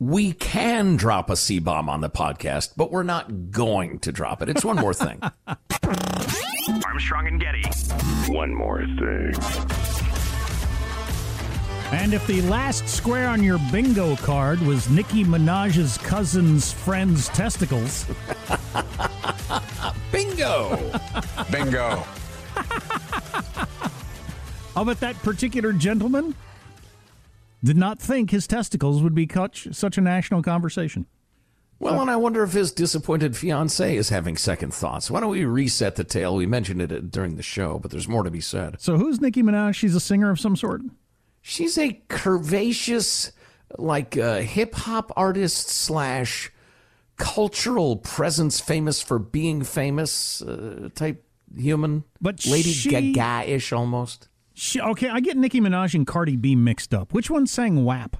We 0.00 0.32
can 0.32 0.96
drop 0.96 1.28
a 1.28 1.36
C 1.36 1.58
bomb 1.58 1.90
on 1.90 2.00
the 2.00 2.08
podcast, 2.08 2.70
but 2.74 2.90
we're 2.90 3.02
not 3.02 3.50
going 3.50 3.98
to 3.98 4.10
drop 4.10 4.40
it. 4.40 4.48
It's 4.48 4.64
one 4.64 4.76
more 4.76 4.94
thing. 4.94 5.20
Armstrong 6.86 7.26
and 7.26 7.38
Getty. 7.38 7.64
One 8.32 8.54
more 8.54 8.78
thing. 8.78 9.34
And 11.92 12.14
if 12.14 12.26
the 12.26 12.40
last 12.48 12.88
square 12.88 13.28
on 13.28 13.42
your 13.42 13.58
bingo 13.70 14.16
card 14.16 14.62
was 14.62 14.88
Nicki 14.88 15.22
Minaj's 15.22 15.98
cousin's 15.98 16.72
friend's 16.72 17.28
testicles. 17.28 18.06
Bingo! 20.12 20.98
Bingo. 21.50 22.06
How 24.74 24.80
about 24.80 25.00
that 25.00 25.16
particular 25.16 25.74
gentleman? 25.74 26.34
Did 27.62 27.76
not 27.76 28.00
think 28.00 28.30
his 28.30 28.46
testicles 28.46 29.02
would 29.02 29.14
be 29.14 29.28
such 29.72 29.98
a 29.98 30.00
national 30.00 30.42
conversation. 30.42 31.06
Well, 31.78 32.02
and 32.02 32.10
I 32.10 32.16
wonder 32.16 32.42
if 32.42 32.52
his 32.52 32.72
disappointed 32.72 33.38
fiance 33.38 33.96
is 33.96 34.10
having 34.10 34.36
second 34.36 34.74
thoughts. 34.74 35.10
Why 35.10 35.20
don't 35.20 35.30
we 35.30 35.46
reset 35.46 35.96
the 35.96 36.04
tale? 36.04 36.36
We 36.36 36.44
mentioned 36.46 36.82
it 36.82 37.10
during 37.10 37.36
the 37.36 37.42
show, 37.42 37.78
but 37.78 37.90
there's 37.90 38.06
more 38.06 38.22
to 38.22 38.30
be 38.30 38.42
said. 38.42 38.76
So, 38.78 38.98
who's 38.98 39.18
Nicki 39.20 39.42
Minaj? 39.42 39.74
She's 39.74 39.94
a 39.94 40.00
singer 40.00 40.30
of 40.30 40.38
some 40.38 40.56
sort? 40.56 40.82
She's 41.40 41.78
a 41.78 42.02
curvaceous, 42.10 43.32
like 43.78 44.18
uh, 44.18 44.40
hip 44.40 44.74
hop 44.74 45.10
artist 45.16 45.68
slash 45.68 46.52
cultural 47.16 47.96
presence, 47.96 48.60
famous 48.60 49.00
for 49.00 49.18
being 49.18 49.64
famous 49.64 50.42
uh, 50.42 50.90
type 50.94 51.24
human. 51.56 52.04
But 52.20 52.44
Lady 52.46 52.72
she- 52.72 52.90
Gaga 52.90 53.50
ish 53.50 53.72
almost. 53.72 54.28
She, 54.62 54.78
okay, 54.78 55.08
I 55.08 55.20
get 55.20 55.38
Nicki 55.38 55.58
Minaj 55.58 55.94
and 55.94 56.06
Cardi 56.06 56.36
B 56.36 56.54
mixed 56.54 56.92
up. 56.92 57.14
Which 57.14 57.30
one 57.30 57.46
sang 57.46 57.82
WAP? 57.82 58.18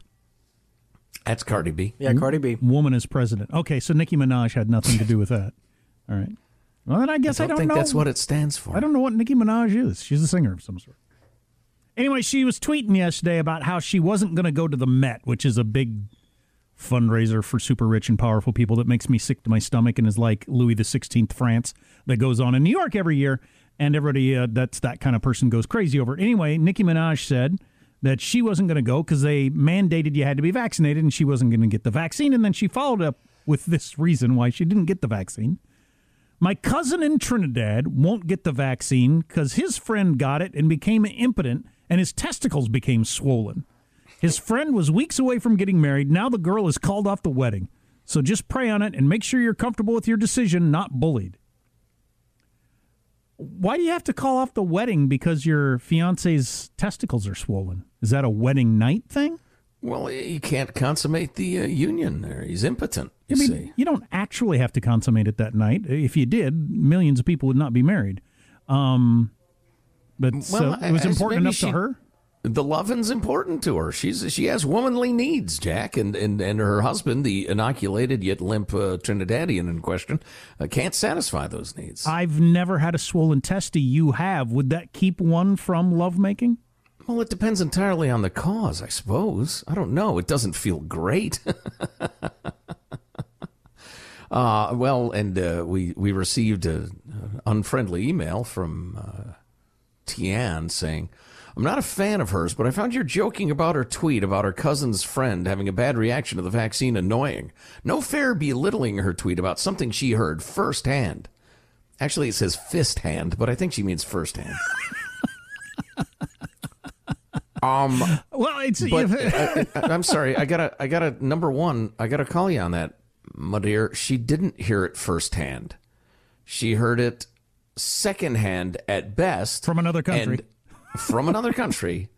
That's 1.26 1.42
Cardi 1.42 1.70
B. 1.70 1.92
Yeah, 1.98 2.14
Cardi 2.14 2.38
B. 2.38 2.56
Woman 2.62 2.94
as 2.94 3.04
president. 3.04 3.52
Okay, 3.52 3.78
so 3.78 3.92
Nicki 3.92 4.16
Minaj 4.16 4.54
had 4.54 4.70
nothing 4.70 4.96
to 4.96 5.04
do 5.04 5.18
with 5.18 5.28
that. 5.28 5.52
All 6.08 6.16
right. 6.16 6.32
Well, 6.86 7.00
then 7.00 7.10
I 7.10 7.18
guess 7.18 7.40
I 7.40 7.44
I 7.44 7.46
don't, 7.46 7.50
don't 7.50 7.58
think 7.58 7.68
know. 7.68 7.74
that's 7.74 7.92
what 7.92 8.08
it 8.08 8.16
stands 8.16 8.56
for. 8.56 8.74
I 8.74 8.80
don't 8.80 8.94
know 8.94 9.00
what 9.00 9.12
Nicki 9.12 9.34
Minaj 9.34 9.76
is. 9.76 10.02
She's 10.02 10.22
a 10.22 10.26
singer 10.26 10.54
of 10.54 10.62
some 10.62 10.78
sort. 10.78 10.96
Anyway, 11.94 12.22
she 12.22 12.42
was 12.46 12.58
tweeting 12.58 12.96
yesterday 12.96 13.36
about 13.38 13.64
how 13.64 13.78
she 13.78 14.00
wasn't 14.00 14.34
going 14.34 14.44
to 14.44 14.52
go 14.52 14.66
to 14.66 14.78
the 14.78 14.86
Met, 14.86 15.20
which 15.24 15.44
is 15.44 15.58
a 15.58 15.64
big 15.64 16.04
fundraiser 16.74 17.44
for 17.44 17.58
super 17.58 17.86
rich 17.86 18.08
and 18.08 18.18
powerful 18.18 18.54
people 18.54 18.76
that 18.76 18.86
makes 18.88 19.10
me 19.10 19.18
sick 19.18 19.42
to 19.42 19.50
my 19.50 19.58
stomach 19.58 19.98
and 19.98 20.08
is 20.08 20.16
like 20.16 20.46
Louis 20.48 20.72
the 20.72 20.84
Sixteenth 20.84 21.34
France 21.34 21.74
that 22.06 22.16
goes 22.16 22.40
on 22.40 22.54
in 22.54 22.62
New 22.62 22.70
York 22.70 22.96
every 22.96 23.16
year, 23.18 23.42
and 23.80 23.96
everybody 23.96 24.36
uh, 24.36 24.46
that's 24.48 24.78
that 24.80 25.00
kind 25.00 25.16
of 25.16 25.22
person 25.22 25.48
goes 25.48 25.66
crazy 25.66 25.98
over 25.98 26.16
it. 26.16 26.20
Anyway, 26.20 26.58
Nicki 26.58 26.84
Minaj 26.84 27.26
said 27.26 27.58
that 28.02 28.20
she 28.20 28.42
wasn't 28.42 28.68
going 28.68 28.76
to 28.76 28.82
go 28.82 29.02
because 29.02 29.22
they 29.22 29.50
mandated 29.50 30.14
you 30.14 30.24
had 30.24 30.36
to 30.36 30.42
be 30.42 30.50
vaccinated, 30.52 31.02
and 31.02 31.12
she 31.12 31.24
wasn't 31.24 31.50
going 31.50 31.62
to 31.62 31.66
get 31.66 31.82
the 31.82 31.90
vaccine. 31.90 32.32
And 32.32 32.44
then 32.44 32.52
she 32.52 32.68
followed 32.68 33.02
up 33.02 33.20
with 33.46 33.64
this 33.64 33.98
reason 33.98 34.36
why 34.36 34.50
she 34.50 34.64
didn't 34.64 34.84
get 34.84 35.00
the 35.00 35.08
vaccine. 35.08 35.58
My 36.38 36.54
cousin 36.54 37.02
in 37.02 37.18
Trinidad 37.18 37.88
won't 37.88 38.26
get 38.26 38.44
the 38.44 38.52
vaccine 38.52 39.20
because 39.20 39.54
his 39.54 39.76
friend 39.76 40.18
got 40.18 40.42
it 40.42 40.54
and 40.54 40.68
became 40.68 41.04
impotent, 41.06 41.66
and 41.88 41.98
his 41.98 42.12
testicles 42.12 42.68
became 42.68 43.04
swollen. 43.04 43.64
His 44.20 44.38
friend 44.38 44.74
was 44.74 44.90
weeks 44.90 45.18
away 45.18 45.38
from 45.38 45.56
getting 45.56 45.80
married. 45.80 46.10
Now 46.10 46.28
the 46.28 46.38
girl 46.38 46.68
is 46.68 46.76
called 46.76 47.06
off 47.06 47.22
the 47.22 47.30
wedding. 47.30 47.68
So 48.04 48.20
just 48.20 48.48
pray 48.48 48.68
on 48.68 48.82
it 48.82 48.94
and 48.94 49.08
make 49.08 49.22
sure 49.22 49.40
you're 49.40 49.54
comfortable 49.54 49.94
with 49.94 50.08
your 50.08 50.16
decision, 50.18 50.70
not 50.70 51.00
bullied. 51.00 51.38
Why 53.42 53.76
do 53.76 53.82
you 53.82 53.90
have 53.90 54.04
to 54.04 54.12
call 54.12 54.36
off 54.36 54.52
the 54.52 54.62
wedding 54.62 55.08
because 55.08 55.46
your 55.46 55.78
fiance's 55.78 56.70
testicles 56.76 57.26
are 57.26 57.34
swollen? 57.34 57.84
Is 58.02 58.10
that 58.10 58.22
a 58.24 58.28
wedding 58.30 58.76
night 58.78 59.04
thing? 59.08 59.38
Well, 59.82 60.08
he 60.08 60.38
can't 60.40 60.74
consummate 60.74 61.36
the 61.36 61.60
uh, 61.60 61.64
union 61.64 62.20
there. 62.20 62.42
He's 62.42 62.64
impotent, 62.64 63.12
I 63.14 63.24
you 63.28 63.36
mean, 63.36 63.48
see. 63.48 63.72
you 63.76 63.86
don't 63.86 64.04
actually 64.12 64.58
have 64.58 64.72
to 64.74 64.80
consummate 64.82 65.26
it 65.26 65.38
that 65.38 65.54
night. 65.54 65.86
If 65.88 66.18
you 66.18 66.26
did, 66.26 66.68
millions 66.70 67.18
of 67.18 67.24
people 67.24 67.46
would 67.46 67.56
not 67.56 67.72
be 67.72 67.82
married. 67.82 68.20
Um, 68.68 69.30
but 70.18 70.44
so 70.44 70.74
it 70.74 70.92
was 70.92 71.06
I- 71.06 71.08
I- 71.08 71.10
important 71.12 71.40
enough 71.40 71.54
she- 71.54 71.66
to 71.66 71.72
her. 71.72 71.98
The 72.42 72.64
lovin's 72.64 73.10
important 73.10 73.62
to 73.64 73.76
her. 73.76 73.92
She's 73.92 74.32
she 74.32 74.46
has 74.46 74.64
womanly 74.64 75.12
needs, 75.12 75.58
Jack, 75.58 75.98
and 75.98 76.16
and, 76.16 76.40
and 76.40 76.58
her 76.58 76.80
husband, 76.80 77.24
the 77.24 77.46
inoculated 77.46 78.24
yet 78.24 78.40
limp 78.40 78.72
uh, 78.72 78.96
Trinidadian 78.96 79.68
in 79.68 79.80
question, 79.80 80.22
uh, 80.58 80.66
can't 80.66 80.94
satisfy 80.94 81.48
those 81.48 81.76
needs. 81.76 82.06
I've 82.06 82.40
never 82.40 82.78
had 82.78 82.94
a 82.94 82.98
swollen 82.98 83.42
testy. 83.42 83.82
You 83.82 84.12
have. 84.12 84.52
Would 84.52 84.70
that 84.70 84.94
keep 84.94 85.20
one 85.20 85.56
from 85.56 85.92
lovemaking? 85.92 86.56
Well, 87.06 87.20
it 87.20 87.28
depends 87.28 87.60
entirely 87.60 88.08
on 88.08 88.22
the 88.22 88.30
cause, 88.30 88.80
I 88.80 88.88
suppose. 88.88 89.64
I 89.68 89.74
don't 89.74 89.92
know. 89.92 90.16
It 90.16 90.26
doesn't 90.26 90.52
feel 90.52 90.78
great. 90.78 91.40
uh, 94.30 94.72
well, 94.74 95.10
and 95.10 95.38
uh, 95.38 95.64
we 95.66 95.92
we 95.94 96.12
received 96.12 96.64
an 96.64 97.42
unfriendly 97.44 98.08
email 98.08 98.44
from 98.44 98.96
uh, 98.96 99.32
Tian 100.06 100.68
saying, 100.68 101.10
"I'm 101.56 101.62
not 101.62 101.78
a 101.78 101.82
fan 101.82 102.20
of 102.20 102.30
hers, 102.30 102.54
but 102.54 102.66
I 102.66 102.70
found 102.70 102.94
your 102.94 103.04
joking 103.04 103.50
about 103.50 103.74
her 103.74 103.84
tweet 103.84 104.22
about 104.22 104.44
her 104.44 104.52
cousin's 104.52 105.02
friend 105.02 105.46
having 105.46 105.68
a 105.68 105.72
bad 105.72 105.96
reaction 105.96 106.36
to 106.36 106.42
the 106.42 106.50
vaccine 106.50 106.96
annoying. 106.96 107.52
No 107.84 108.00
fair 108.00 108.34
belittling 108.34 108.98
her 108.98 109.14
tweet 109.14 109.38
about 109.38 109.58
something 109.58 109.90
she 109.90 110.12
heard 110.12 110.42
firsthand. 110.42 111.28
Actually, 111.98 112.28
it 112.28 112.34
says 112.34 112.56
fist 112.56 113.00
hand, 113.00 113.36
but 113.38 113.50
I 113.50 113.54
think 113.54 113.72
she 113.72 113.82
means 113.82 114.04
first 114.04 114.36
hand." 114.36 114.54
Um, 117.62 118.02
well, 118.32 118.58
it's. 118.60 118.80
but 118.88 119.10
uh, 119.12 119.64
I'm 119.74 120.02
sorry. 120.02 120.36
I 120.36 120.44
gotta. 120.44 120.74
I 120.80 120.86
gotta. 120.86 121.14
Number 121.24 121.50
one. 121.50 121.92
I 121.98 122.06
gotta 122.06 122.24
call 122.24 122.50
you 122.50 122.60
on 122.60 122.70
that, 122.72 122.94
my 123.34 123.58
dear. 123.58 123.94
She 123.94 124.16
didn't 124.16 124.60
hear 124.60 124.84
it 124.84 124.96
firsthand. 124.96 125.76
She 126.44 126.74
heard 126.74 127.00
it 127.00 127.26
secondhand 127.76 128.78
at 128.88 129.14
best 129.14 129.64
From 129.64 129.78
another 129.78 130.02
country. 130.02 130.40
From 130.96 131.28
another 131.28 131.52
country 131.52 132.08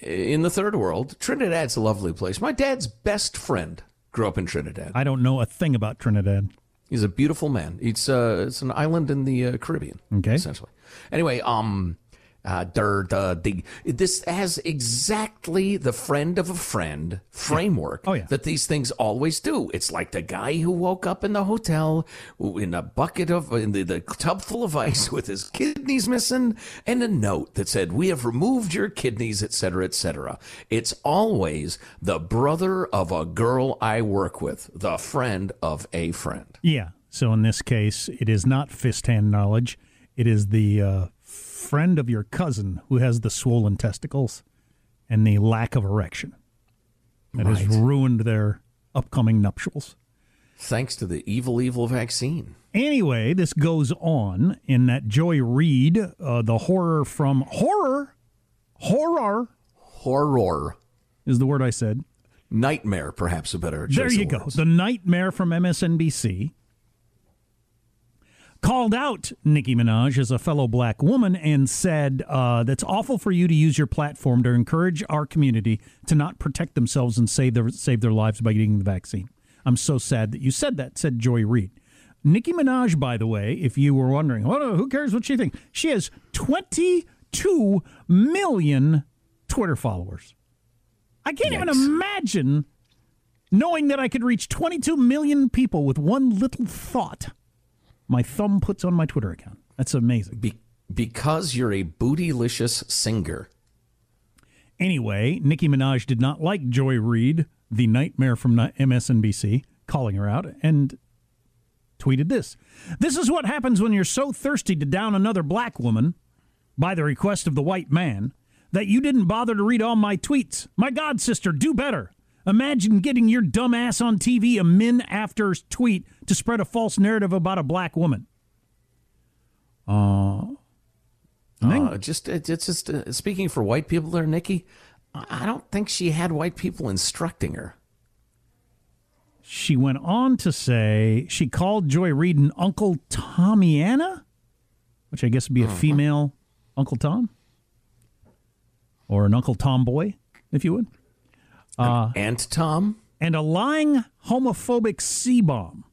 in 0.00 0.42
the 0.42 0.50
third 0.50 0.74
world. 0.76 1.16
Trinidad's 1.18 1.76
a 1.76 1.80
lovely 1.80 2.12
place. 2.12 2.40
My 2.40 2.52
dad's 2.52 2.86
best 2.86 3.36
friend 3.36 3.82
grew 4.10 4.26
up 4.26 4.38
in 4.38 4.46
Trinidad. 4.46 4.92
I 4.94 5.04
don't 5.04 5.22
know 5.22 5.40
a 5.40 5.46
thing 5.46 5.74
about 5.74 5.98
Trinidad. 5.98 6.50
He's 6.88 7.02
a 7.02 7.08
beautiful 7.08 7.48
man. 7.48 7.78
It's 7.80 8.08
uh, 8.08 8.44
it's 8.46 8.60
an 8.60 8.70
island 8.72 9.10
in 9.10 9.24
the 9.24 9.46
uh, 9.46 9.56
Caribbean. 9.56 9.98
Okay. 10.18 10.34
essentially. 10.34 10.70
Anyway, 11.10 11.40
um, 11.40 11.96
uh, 12.44 12.64
der, 12.64 13.06
the, 13.08 13.38
the, 13.42 13.64
this 13.92 14.24
has 14.24 14.58
exactly 14.58 15.76
the 15.76 15.92
friend 15.92 16.38
of 16.38 16.50
a 16.50 16.54
friend 16.54 17.20
framework 17.30 18.02
Oh, 18.06 18.14
yeah. 18.14 18.26
that 18.26 18.42
these 18.42 18.66
things 18.66 18.90
always 18.92 19.40
do. 19.40 19.70
It's 19.72 19.92
like 19.92 20.10
the 20.12 20.22
guy 20.22 20.56
who 20.58 20.70
woke 20.70 21.06
up 21.06 21.22
in 21.24 21.32
the 21.32 21.44
hotel 21.44 22.06
in 22.40 22.74
a 22.74 22.82
bucket 22.82 23.30
of, 23.30 23.52
in 23.52 23.72
the, 23.72 23.82
the 23.82 24.00
tub 24.00 24.42
full 24.42 24.64
of 24.64 24.76
ice 24.76 25.10
with 25.12 25.26
his 25.26 25.50
kidneys 25.50 26.08
missing 26.08 26.56
and 26.86 27.02
a 27.02 27.08
note 27.08 27.54
that 27.54 27.68
said, 27.68 27.92
we 27.92 28.08
have 28.08 28.24
removed 28.24 28.74
your 28.74 28.88
kidneys, 28.88 29.42
etc., 29.42 29.84
etc. 29.84 30.38
It's 30.70 30.92
always 31.04 31.78
the 32.00 32.18
brother 32.18 32.86
of 32.86 33.12
a 33.12 33.24
girl 33.24 33.78
I 33.80 34.02
work 34.02 34.40
with, 34.40 34.70
the 34.74 34.98
friend 34.98 35.52
of 35.62 35.86
a 35.92 36.12
friend. 36.12 36.58
Yeah. 36.62 36.88
So 37.10 37.32
in 37.32 37.42
this 37.42 37.62
case, 37.62 38.08
it 38.08 38.28
is 38.28 38.46
not 38.46 38.70
fist 38.70 39.06
hand 39.06 39.30
knowledge. 39.30 39.78
It 40.16 40.26
is 40.26 40.48
the 40.48 40.82
uh, 40.82 41.06
friend 41.32 41.98
of 41.98 42.10
your 42.10 42.24
cousin 42.24 42.80
who 42.88 42.98
has 42.98 43.20
the 43.20 43.30
swollen 43.30 43.76
testicles 43.76 44.42
and 45.08 45.26
the 45.26 45.38
lack 45.38 45.74
of 45.74 45.84
erection 45.84 46.34
that 47.34 47.46
has 47.46 47.66
ruined 47.66 48.20
their 48.20 48.60
upcoming 48.94 49.40
nuptials. 49.40 49.96
Thanks 50.58 50.94
to 50.96 51.06
the 51.06 51.24
evil, 51.30 51.60
evil 51.60 51.86
vaccine. 51.86 52.54
Anyway, 52.74 53.34
this 53.34 53.52
goes 53.52 53.92
on 54.00 54.60
in 54.66 54.86
that 54.86 55.08
Joy 55.08 55.42
Reid, 55.42 55.98
uh, 55.98 56.42
the 56.42 56.58
horror 56.58 57.04
from 57.04 57.44
horror, 57.48 58.14
horror 58.74 59.48
Horror. 59.74 60.76
is 61.26 61.38
the 61.38 61.46
word 61.46 61.62
I 61.62 61.70
said. 61.70 62.00
Nightmare, 62.50 63.12
perhaps 63.12 63.54
a 63.54 63.58
better 63.58 63.86
There 63.90 64.12
you 64.12 64.24
of 64.24 64.28
go. 64.28 64.44
The 64.54 64.64
nightmare 64.64 65.30
from 65.32 65.50
MSNBC 65.50 66.52
called 68.62 68.94
out 68.94 69.32
Nicki 69.44 69.74
Minaj 69.74 70.16
as 70.18 70.30
a 70.30 70.38
fellow 70.38 70.68
black 70.68 71.02
woman 71.02 71.36
and 71.36 71.68
said 71.68 72.22
uh, 72.28 72.62
that's 72.62 72.84
awful 72.84 73.18
for 73.18 73.30
you 73.32 73.48
to 73.48 73.54
use 73.54 73.76
your 73.76 73.88
platform 73.88 74.42
to 74.44 74.50
encourage 74.50 75.02
our 75.10 75.26
community 75.26 75.80
to 76.06 76.14
not 76.14 76.38
protect 76.38 76.74
themselves 76.74 77.18
and 77.18 77.28
save 77.28 77.54
their 77.54 77.68
save 77.68 78.00
their 78.00 78.12
lives 78.12 78.40
by 78.40 78.52
getting 78.52 78.78
the 78.78 78.84
vaccine. 78.84 79.28
I'm 79.66 79.76
so 79.76 79.98
sad 79.98 80.32
that 80.32 80.40
you 80.40 80.50
said 80.50 80.76
that," 80.76 80.96
said 80.96 81.18
Joy 81.18 81.44
Reid. 81.44 81.70
Nicki 82.24 82.52
Minaj, 82.52 82.98
by 82.98 83.16
the 83.16 83.26
way, 83.26 83.54
if 83.54 83.76
you 83.76 83.94
were 83.94 84.08
wondering, 84.08 84.44
well, 84.44 84.76
who 84.76 84.88
cares 84.88 85.12
what 85.12 85.24
she 85.24 85.36
thinks? 85.36 85.58
She 85.72 85.88
has 85.88 86.08
22 86.32 87.82
million 88.06 89.02
Twitter 89.48 89.74
followers. 89.74 90.34
I 91.24 91.32
can't 91.32 91.52
even 91.52 91.68
imagine 91.68 92.64
knowing 93.50 93.88
that 93.88 93.98
I 93.98 94.08
could 94.08 94.22
reach 94.22 94.48
22 94.48 94.96
million 94.96 95.50
people 95.50 95.84
with 95.84 95.98
one 95.98 96.38
little 96.38 96.64
thought 96.64 97.28
my 98.12 98.22
thumb 98.22 98.60
puts 98.60 98.84
on 98.84 98.94
my 98.94 99.06
Twitter 99.06 99.30
account. 99.30 99.58
That's 99.76 99.94
amazing. 99.94 100.38
Be- 100.38 100.60
because 100.92 101.56
you're 101.56 101.72
a 101.72 101.82
bootylicious 101.82 102.88
singer. 102.90 103.48
Anyway, 104.78 105.40
Nicki 105.42 105.68
Minaj 105.68 106.06
did 106.06 106.20
not 106.20 106.40
like 106.40 106.68
Joy 106.68 106.98
Reid, 106.98 107.46
the 107.70 107.86
nightmare 107.86 108.36
from 108.36 108.56
MSNBC, 108.56 109.64
calling 109.86 110.16
her 110.16 110.28
out 110.28 110.46
and 110.62 110.98
tweeted 111.98 112.28
this. 112.28 112.56
This 112.98 113.16
is 113.16 113.30
what 113.30 113.46
happens 113.46 113.80
when 113.80 113.92
you're 113.92 114.04
so 114.04 114.32
thirsty 114.32 114.76
to 114.76 114.84
down 114.84 115.14
another 115.14 115.42
black 115.42 115.78
woman 115.78 116.14
by 116.76 116.94
the 116.94 117.04
request 117.04 117.46
of 117.46 117.54
the 117.54 117.62
white 117.62 117.90
man 117.90 118.32
that 118.72 118.86
you 118.86 119.00
didn't 119.00 119.26
bother 119.26 119.54
to 119.54 119.62
read 119.62 119.82
all 119.82 119.96
my 119.96 120.16
tweets. 120.16 120.66
My 120.76 120.90
God, 120.90 121.20
sister, 121.20 121.52
do 121.52 121.72
better. 121.74 122.10
Imagine 122.46 123.00
getting 123.00 123.28
your 123.28 123.42
dumb 123.42 123.72
ass 123.74 124.00
on 124.00 124.18
TV 124.18 124.58
a 124.58 124.64
min 124.64 125.00
after 125.02 125.54
tweet 125.70 126.06
to 126.26 126.34
spread 126.34 126.60
a 126.60 126.64
false 126.64 126.98
narrative 126.98 127.32
about 127.32 127.58
a 127.58 127.62
black 127.62 127.96
woman. 127.96 128.26
Uh, 131.62 131.96
just 131.98 132.28
it- 132.28 132.48
it's 132.50 132.66
just 132.66 132.90
uh, 132.90 133.12
speaking 133.12 133.48
for 133.48 133.62
white 133.62 133.86
people 133.88 134.10
there, 134.10 134.26
Nicki. 134.26 134.66
I 135.14 135.44
don't 135.46 135.70
think 135.70 135.88
she 135.88 136.10
had 136.12 136.32
white 136.32 136.56
people 136.56 136.88
instructing 136.88 137.54
her. 137.54 137.76
She 139.42 139.76
went 139.76 139.98
on 139.98 140.36
to 140.38 140.50
say 140.52 141.26
she 141.28 141.48
called 141.48 141.88
Joy 141.88 142.14
Reid 142.14 142.38
an 142.38 142.50
Uncle 142.56 142.96
Tommyana, 143.10 144.22
which 145.10 145.22
I 145.22 145.28
guess 145.28 145.48
would 145.48 145.54
be 145.54 145.62
a 145.62 145.68
female 145.68 146.32
Uncle 146.76 146.96
Tom 146.96 147.28
or 149.08 149.26
an 149.26 149.34
Uncle 149.34 149.54
Tomboy, 149.54 150.14
if 150.50 150.64
you 150.64 150.72
would, 150.72 150.86
Aunt 151.78 152.42
uh, 152.42 152.48
Tom. 152.50 152.96
and 153.20 153.34
a 153.34 153.40
lying 153.40 154.04
homophobic 154.26 155.00
C 155.00 155.40
bomb 155.40 155.84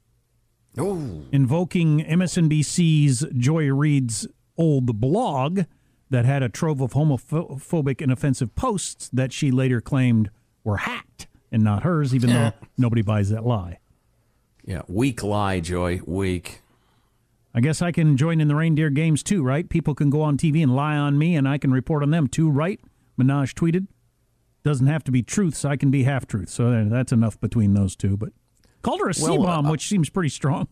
Oh, 0.78 1.24
invoking 1.32 2.00
MSNBC's 2.06 3.26
Joy 3.38 3.72
Reid's 3.74 4.28
old 4.58 5.00
blog 5.00 5.62
that 6.10 6.26
had 6.26 6.44
a 6.44 6.50
trove 6.50 6.82
of 6.82 6.94
homophobic 6.94 8.02
and 8.02 8.12
offensive 8.12 8.56
posts 8.56 9.10
that 9.14 9.34
she 9.34 9.52
later 9.52 9.82
claimed 9.82 10.30
were 10.64 10.78
hacked 10.78 11.28
and 11.52 11.64
not 11.64 11.84
hers, 11.84 12.14
even 12.16 12.30
though 12.30 12.52
nobody 12.78 13.02
buys 13.02 13.30
that 13.30 13.46
lie. 13.46 13.80
yeah. 14.66 14.82
Weak 14.88 15.24
lie, 15.24 15.60
Joy. 15.60 16.02
Weak. 16.06 16.62
I 17.54 17.62
guess 17.62 17.82
I 17.82 17.92
can 17.92 18.16
join 18.16 18.40
in 18.40 18.48
the 18.48 18.56
reindeer 18.56 18.90
games 18.92 19.24
too, 19.24 19.44
right? 19.44 19.68
People 19.68 19.96
can 19.96 20.10
go 20.12 20.22
on 20.22 20.38
TV 20.38 20.62
and 20.62 20.76
lie 20.76 20.96
on 20.96 21.18
me, 21.18 21.36
and 21.36 21.48
I 21.48 21.58
can 21.58 21.72
report 21.72 22.04
on 22.04 22.12
them 22.12 22.28
too, 22.28 22.50
right? 22.50 22.80
Minaj 23.20 23.54
tweeted. 23.56 23.88
Doesn't 24.64 24.88
have 24.88 25.04
to 25.06 25.12
be 25.12 25.24
truths. 25.24 25.64
I 25.64 25.78
can 25.78 25.90
be 25.90 26.04
half 26.04 26.28
truths. 26.28 26.54
So 26.54 26.84
that's 26.86 27.12
enough 27.12 27.40
between 27.40 27.74
those 27.74 27.96
two. 27.96 28.18
But 28.18 28.30
called 28.82 29.00
her 29.02 29.10
a 29.10 29.14
C 29.14 29.38
bomb, 29.38 29.66
uh, 29.66 29.72
which 29.72 29.88
seems 29.88 30.10
pretty 30.10 30.30
strong. 30.30 30.68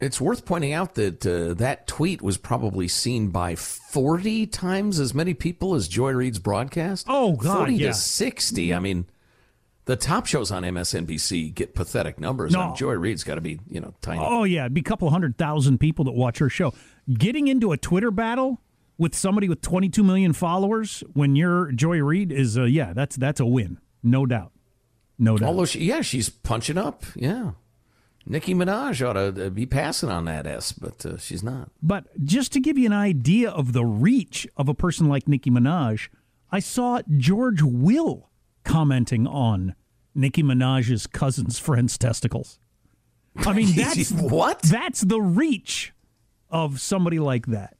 It's 0.00 0.20
worth 0.20 0.46
pointing 0.46 0.72
out 0.72 0.94
that 0.94 1.26
uh, 1.26 1.54
that 1.54 1.86
tweet 1.86 2.22
was 2.22 2.38
probably 2.38 2.88
seen 2.88 3.28
by 3.28 3.54
40 3.54 4.46
times 4.46 4.98
as 4.98 5.14
many 5.14 5.34
people 5.34 5.74
as 5.74 5.88
Joy 5.88 6.12
Reid's 6.12 6.38
broadcast. 6.38 7.06
Oh, 7.08 7.32
God, 7.32 7.58
40 7.58 7.74
yeah. 7.74 7.88
to 7.88 7.94
60. 7.94 8.72
I 8.72 8.78
mean, 8.78 9.06
the 9.84 9.96
top 9.96 10.26
shows 10.26 10.50
on 10.50 10.62
MSNBC 10.62 11.54
get 11.54 11.74
pathetic 11.74 12.18
numbers. 12.18 12.52
No. 12.52 12.68
and 12.68 12.76
Joy 12.76 12.94
Reid's 12.94 13.24
got 13.24 13.34
to 13.34 13.40
be, 13.40 13.60
you 13.68 13.80
know, 13.80 13.92
tiny. 14.00 14.22
Oh 14.24 14.44
yeah, 14.44 14.62
it'd 14.62 14.74
be 14.74 14.80
a 14.80 14.84
couple 14.84 15.10
hundred 15.10 15.36
thousand 15.36 15.78
people 15.78 16.04
that 16.06 16.12
watch 16.12 16.38
her 16.38 16.48
show. 16.48 16.72
Getting 17.12 17.48
into 17.48 17.72
a 17.72 17.76
Twitter 17.76 18.10
battle 18.10 18.60
with 19.00 19.14
somebody 19.14 19.48
with 19.48 19.62
22 19.62 20.04
million 20.04 20.34
followers 20.34 21.02
when 21.14 21.34
you're 21.34 21.72
Joy 21.72 22.02
Reid 22.02 22.30
is 22.30 22.58
uh, 22.58 22.64
yeah, 22.64 22.92
that's 22.92 23.16
that's 23.16 23.40
a 23.40 23.46
win, 23.46 23.78
no 24.02 24.26
doubt, 24.26 24.52
no 25.18 25.38
doubt. 25.38 25.48
Although, 25.48 25.64
she, 25.64 25.80
yeah, 25.80 26.02
she's 26.02 26.28
punching 26.28 26.76
up. 26.76 27.02
Yeah. 27.16 27.52
Nicki 28.26 28.54
Minaj 28.54 29.04
ought 29.08 29.14
to 29.14 29.46
uh, 29.46 29.48
be 29.48 29.64
passing 29.64 30.10
on 30.10 30.26
that 30.26 30.46
S, 30.46 30.72
but 30.72 31.04
uh, 31.06 31.16
she's 31.16 31.42
not. 31.42 31.70
But 31.82 32.04
just 32.22 32.52
to 32.52 32.60
give 32.60 32.76
you 32.76 32.84
an 32.84 32.92
idea 32.92 33.50
of 33.50 33.72
the 33.72 33.86
reach 33.86 34.46
of 34.58 34.68
a 34.68 34.74
person 34.74 35.08
like 35.08 35.26
Nicki 35.26 35.50
Minaj, 35.50 36.10
I 36.52 36.58
saw 36.58 37.00
George 37.16 37.62
Will 37.62 38.28
commenting 38.64 39.26
on 39.26 39.74
Nicki 40.14 40.42
Minaj's 40.42 41.06
cousin's 41.06 41.58
friend's 41.58 41.96
testicles. 41.96 42.58
I 43.34 43.54
mean, 43.54 43.72
that's 43.74 44.12
what? 44.12 44.60
That's 44.60 45.00
the 45.00 45.22
reach 45.22 45.94
of 46.50 46.82
somebody 46.82 47.18
like 47.18 47.46
that 47.46 47.78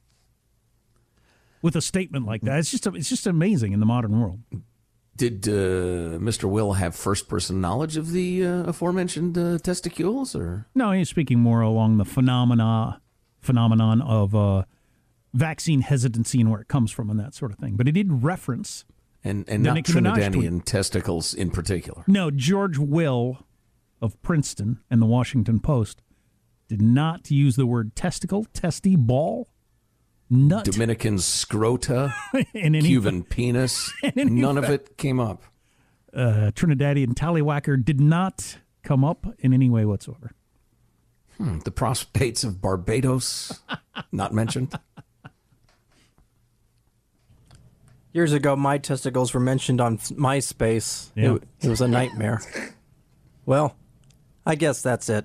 with 1.63 1.77
a 1.77 1.81
statement 1.81 2.27
like 2.27 2.43
that. 2.43 2.59
It's 2.59 2.71
just 2.71 2.87
it's 2.87 3.09
just 3.09 3.27
amazing 3.27 3.73
in 3.73 3.81
the 3.81 3.87
modern 3.87 4.21
world. 4.21 4.41
Did 5.17 5.47
uh, 5.49 6.17
Mr. 6.19 6.45
Will 6.45 6.75
have 6.75 6.97
first 6.97 7.29
person 7.29 7.61
knowledge 7.61 7.97
of 7.99 8.13
the 8.13 8.47
uh, 8.47 8.63
aforementioned 8.65 9.37
uh, 9.37 9.59
testicules? 9.59 10.35
or 10.35 10.67
No, 10.75 10.93
he's 10.93 11.11
speaking 11.11 11.41
more 11.41 11.61
along 11.61 11.99
the 11.99 12.07
phenomena 12.07 13.03
phenomenon 13.41 14.01
of 14.03 14.35
uh, 14.35 14.65
vaccine 15.35 15.83
hesitancy 15.83 16.41
and 16.41 16.51
where 16.51 16.61
it 16.61 16.69
comes 16.69 16.91
from 16.91 17.11
and 17.11 17.19
that 17.21 17.35
sort 17.35 17.53
of 17.53 17.59
thing. 17.59 17.77
But 17.77 17.87
he 17.87 17.93
did 17.93 18.23
reference 18.23 18.85
And, 19.23 19.49
and 19.49 19.65
The 19.65 19.75
not 19.75 19.85
Trinidadian 19.85 20.65
testicles 20.65 21.35
in 21.35 21.51
particular. 21.51 22.05
No, 22.07 22.31
George 22.31 22.79
Will 22.79 23.47
of 24.01 24.21
Princeton 24.23 24.81
and 24.91 25.03
the 25.03 25.07
Washington 25.07 25.61
Post 25.61 26.03
did 26.69 26.81
not 26.81 27.31
use 27.31 27.57
the 27.57 27.67
word 27.67 27.95
testicle, 27.95 28.47
testy, 28.55 28.97
ball, 28.97 29.49
nut, 30.31 30.65
Dominican 30.65 31.17
scrota, 31.17 32.15
in 32.55 32.75
any 32.75 32.83
Cuban 32.83 33.25
penis. 33.25 33.93
None 34.17 34.57
of 34.57 34.65
it 34.65 34.97
came 34.97 35.19
up. 35.21 35.43
uh, 36.15 36.51
Trinidadian 36.55 37.15
tallywhacker 37.15 37.85
did 37.85 38.01
not 38.01 38.59
come 38.83 39.05
up 39.05 39.27
in 39.41 39.53
any 39.53 39.69
way 39.69 39.85
whatsoever. 39.85 40.33
The 41.65 41.71
prospects 41.71 42.45
of 42.45 42.61
Barbados, 42.61 43.61
not 44.13 44.35
mentioned. 44.35 44.75
Years 48.13 48.33
ago, 48.33 48.57
my 48.57 48.77
testicles 48.77 49.33
were 49.33 49.41
mentioned 49.41 49.81
on 49.81 49.97
MySpace. 49.99 51.11
Yeah. 51.15 51.37
It, 51.37 51.43
it 51.63 51.69
was 51.69 51.81
a 51.81 51.89
nightmare. 51.89 52.41
well, 53.47 53.77
I 54.45 54.57
guess 54.57 54.83
that's 54.83 55.09
it. 55.09 55.25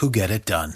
who 0.00 0.10
get 0.10 0.30
it 0.30 0.44
done. 0.44 0.74